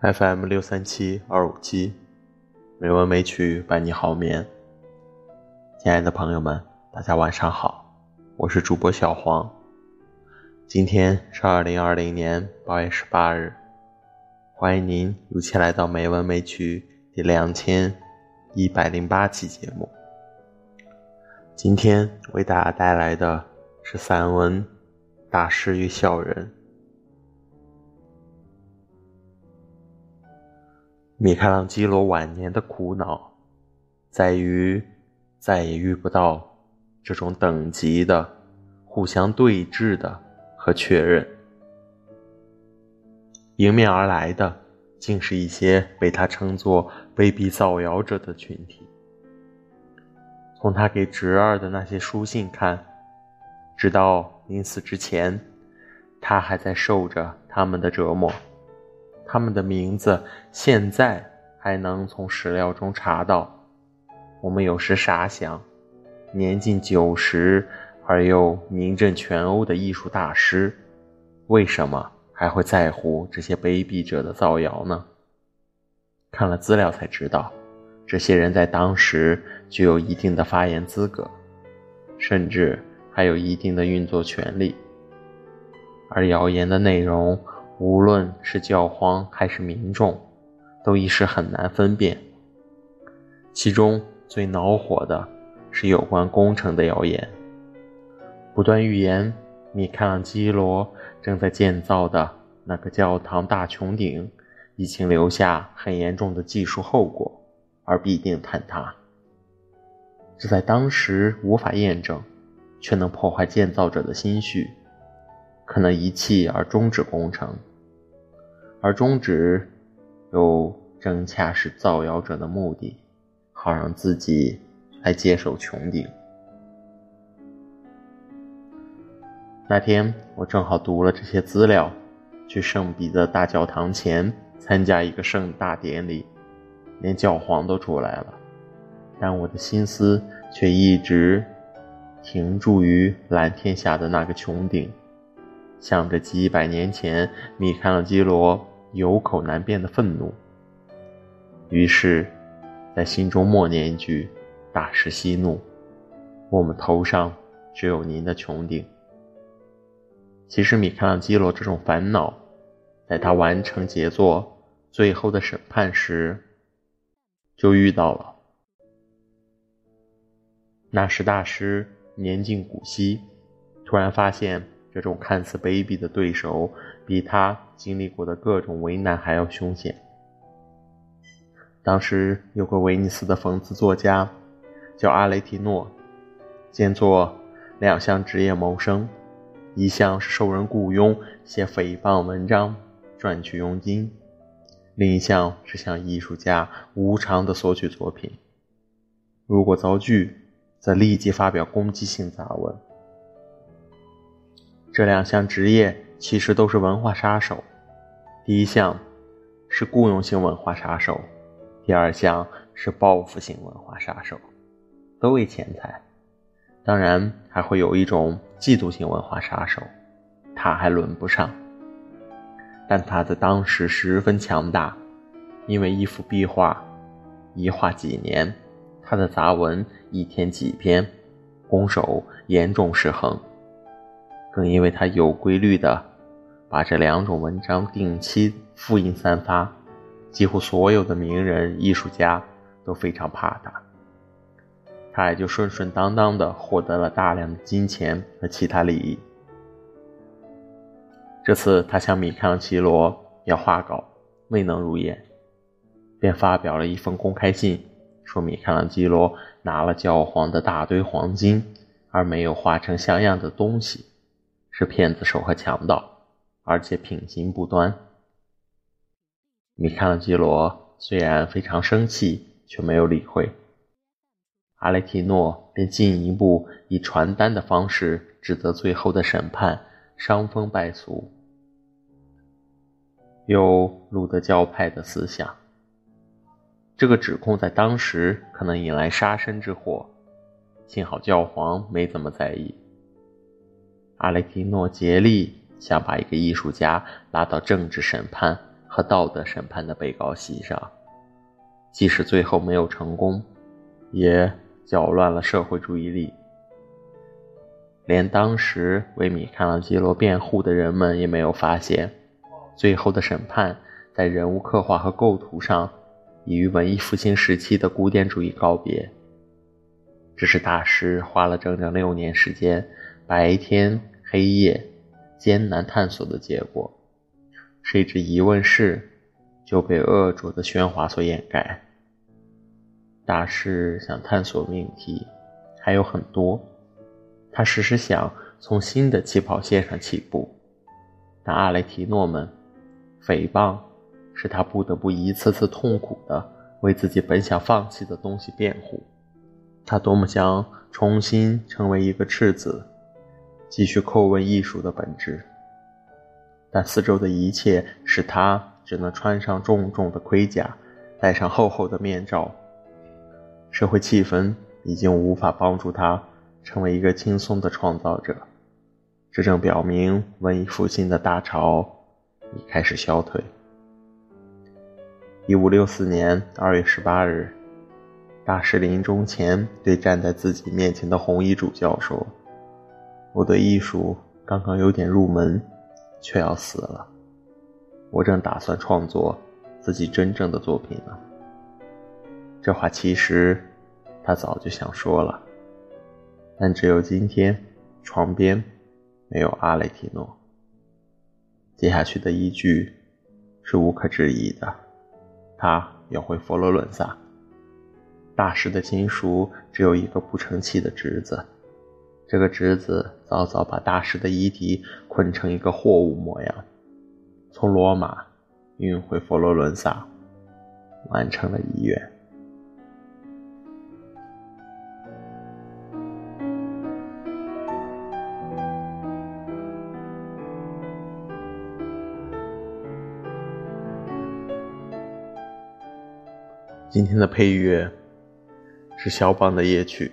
[0.00, 1.92] FM 六三七二五七，
[2.78, 4.46] 美文美曲伴你好眠。
[5.80, 6.62] 亲爱的朋友们，
[6.92, 7.84] 大家晚上好，
[8.36, 9.50] 我是主播小黄。
[10.68, 13.52] 今天是二零二零年八月十八日，
[14.54, 17.92] 欢迎您如期来到美文美曲第两千
[18.54, 19.88] 一百零八期节目。
[21.56, 23.44] 今天为大家带来的
[23.82, 24.62] 是散文
[25.28, 26.46] 《大师与小人》。
[31.20, 33.32] 米开朗基罗晚年的苦恼，
[34.08, 34.80] 在于
[35.40, 36.48] 再也遇不到
[37.02, 38.24] 这种等级的、
[38.84, 40.16] 互相对峙的
[40.56, 41.26] 和确认。
[43.56, 44.56] 迎面而来的，
[45.00, 48.86] 竟是一些被他称作卑鄙造谣者的群体。
[50.54, 52.78] 从他给侄儿的那些书信看，
[53.76, 55.36] 直到临死之前，
[56.20, 58.32] 他还在受着他们的折磨。
[59.30, 60.18] 他们的名字
[60.50, 61.22] 现在
[61.58, 63.54] 还能从史料中查到。
[64.40, 65.62] 我们有时傻想，
[66.32, 67.68] 年近九十
[68.06, 70.74] 而又名震全欧的艺术大师，
[71.48, 75.04] 为什么还会在乎这些卑鄙者的造谣呢？
[76.30, 77.52] 看了资料才知道，
[78.06, 81.30] 这些人在当时具有一定的发言资格，
[82.16, 82.82] 甚至
[83.12, 84.74] 还有一定的运作权利，
[86.08, 87.38] 而谣言的内容。
[87.78, 90.20] 无论是教皇还是民众，
[90.84, 92.18] 都一时很难分辨。
[93.52, 95.26] 其中最恼火的
[95.70, 97.28] 是有关工程的谣言，
[98.54, 99.32] 不断预言
[99.72, 102.28] 米开朗基罗正在建造的
[102.64, 104.28] 那个教堂大穹顶
[104.76, 107.40] 已经留下很严重的技术后果，
[107.84, 108.92] 而必定坍塌。
[110.36, 112.20] 这在当时无法验证，
[112.80, 114.68] 却能破坏建造者的心绪，
[115.64, 117.56] 可能一气而终止工程。
[118.80, 119.68] 而终止，
[120.32, 122.96] 又正恰是造谣者的目的，
[123.52, 124.60] 好让自己
[125.02, 126.06] 来接手穹顶。
[129.68, 131.92] 那天我正好读了这些资料，
[132.46, 136.24] 去圣彼得大教堂前参加一个盛大典礼，
[137.00, 138.34] 连教皇都出来了，
[139.18, 140.22] 但我的心思
[140.54, 141.44] 却一直
[142.22, 144.90] 停驻于蓝天下的那个穹顶。
[145.80, 150.34] 想着几百年前米开朗基罗有口难辩的愤怒，
[151.70, 152.26] 于是，
[152.96, 154.28] 在心中默念一句
[154.72, 155.60] ：“大师息怒，
[156.50, 157.32] 我们头上
[157.72, 158.84] 只有您的穹顶。”
[160.48, 162.36] 其实，米开朗基罗这种烦恼，
[163.06, 164.58] 在他完成杰作
[164.94, 166.42] 《最后的审判》时
[167.56, 168.34] 就遇到了。
[170.90, 173.20] 那时，大师年近古稀，
[173.84, 174.60] 突然发现。
[174.92, 176.70] 这种看似卑鄙的对手，
[177.06, 179.94] 比他经历过的各种为难还要凶险。
[181.82, 184.28] 当时有个威尼斯的讽刺作家，
[184.96, 185.90] 叫阿雷提诺，
[186.70, 187.34] 兼做
[187.78, 189.08] 两项职业谋生：
[189.74, 192.74] 一项是受人雇佣写诽谤文章
[193.16, 194.12] 赚取佣金，
[194.96, 198.30] 另一项是向艺术家无偿的索取作品。
[199.46, 200.36] 如果遭拒，
[200.80, 202.76] 则立即发表攻击性杂文。
[204.98, 207.62] 这两项职业其实都是文化杀手，
[208.44, 208.98] 第一项
[209.68, 211.20] 是雇佣性文化杀手，
[211.84, 212.44] 第二项
[212.74, 214.36] 是报复性文化杀手，
[215.20, 216.02] 都为钱财。
[216.82, 219.80] 当然还会有一种嫉妒性文化杀手，
[220.56, 221.48] 他还轮不上，
[222.88, 224.96] 但他在当时十分强大，
[225.68, 226.84] 因为一幅壁画，
[227.54, 228.52] 一画几年，
[229.00, 231.06] 他的杂文一天几篇，
[231.68, 233.40] 攻守严重失衡。
[234.58, 236.04] 更因为他有规律的
[236.68, 239.72] 把这两种文章定期复印散发，
[240.32, 242.42] 几乎所有的名人艺术家
[242.84, 243.72] 都非常怕他，
[245.12, 249.16] 他也就顺顺当当的获得了大量的金钱和其他利益。
[251.44, 254.02] 这次他向米开朗基罗要画稿，
[254.48, 255.16] 未能如愿，
[256.18, 257.80] 便发表了一封公开信，
[258.24, 261.64] 说米开朗基罗拿了教皇的大堆黄金，
[262.10, 264.06] 而没有画成像样的东西。
[264.78, 266.08] 是骗子手和强盗，
[266.62, 267.92] 而且品行不端。
[269.74, 273.50] 米开朗基罗虽然非常生气，却没有理会。
[274.76, 279.84] 阿雷提诺便进一步以传单的方式指责最后的审判
[280.16, 281.28] 伤风败俗，
[283.48, 285.52] 有路德教派的思想。
[286.96, 290.08] 这个指控在当时可能引来杀身之祸，
[290.86, 292.72] 幸好教皇没怎么在意。
[294.18, 298.56] 阿雷提诺竭力想把一个艺术家拉到政治审判
[298.86, 300.90] 和道德审判的被告席上，
[301.92, 303.42] 即使最后没有成功，
[304.12, 304.52] 也
[304.84, 306.32] 搅乱了社会注意力。
[308.06, 312.10] 连当时为米开朗基罗辩护的人们也没有发现，
[312.74, 313.76] 最后的审判
[314.14, 315.88] 在人物刻画和构图上
[316.44, 319.10] 已与文艺复兴时期的古典主义告别。
[320.34, 322.88] 这是大师花了整整六年时间，
[323.28, 324.82] 白天黑夜
[325.36, 326.90] 艰难探索的结果。
[327.82, 329.06] 谁知一问世，
[329.66, 331.78] 就被恶浊的喧哗所掩盖。
[333.26, 335.26] 大师想探索命题
[335.78, 336.58] 还有很多。
[337.52, 340.48] 他时时想从新的起跑线上起步，
[341.44, 342.48] 但阿雷提诺们
[343.22, 343.76] 诽谤，
[344.32, 346.50] 使他不得不一次次痛苦地
[346.80, 349.02] 为自己本想放弃的东西辩护。
[349.84, 352.82] 他多么想重新成为一个赤子，
[353.68, 355.44] 继续叩问艺术的本质，
[356.70, 360.76] 但四周的一切使他只能穿上重重的盔甲，
[361.20, 362.54] 戴上厚厚的面罩。
[363.70, 366.22] 社会气氛已经无法帮助他。
[366.64, 368.36] 成为一个轻松的创造者，
[369.32, 371.88] 这正表明文艺复兴的大潮
[372.54, 373.42] 已开始消退。
[375.46, 377.50] 一五六四年二月十八日，
[378.44, 382.26] 大师临终前对站在自己面前的红衣主教说
[383.32, 385.60] ：“我对艺术刚刚有点入门，
[386.20, 387.06] 却要死了。
[388.10, 389.38] 我正打算创作
[389.80, 391.18] 自己真正的作品呢。”
[392.60, 393.62] 这话其实
[394.22, 395.40] 他早就想说了。
[396.58, 397.56] 但只有今天，
[398.02, 398.62] 床边
[399.28, 400.36] 没有阿雷提诺。
[401.76, 402.92] 接下去的依据
[403.62, 404.74] 是无可置疑的：
[405.56, 407.16] 他要回佛罗伦萨。
[408.34, 411.44] 大师的亲属只有一个不成器的侄子，
[412.30, 416.54] 这个侄子早早把大师的遗体捆成一个货物模样，
[417.50, 418.18] 从罗马
[418.76, 420.06] 运回佛罗伦萨，
[421.08, 422.12] 完成了遗愿。
[436.90, 437.90] 今天的配乐
[438.98, 440.12] 是肖邦的夜曲，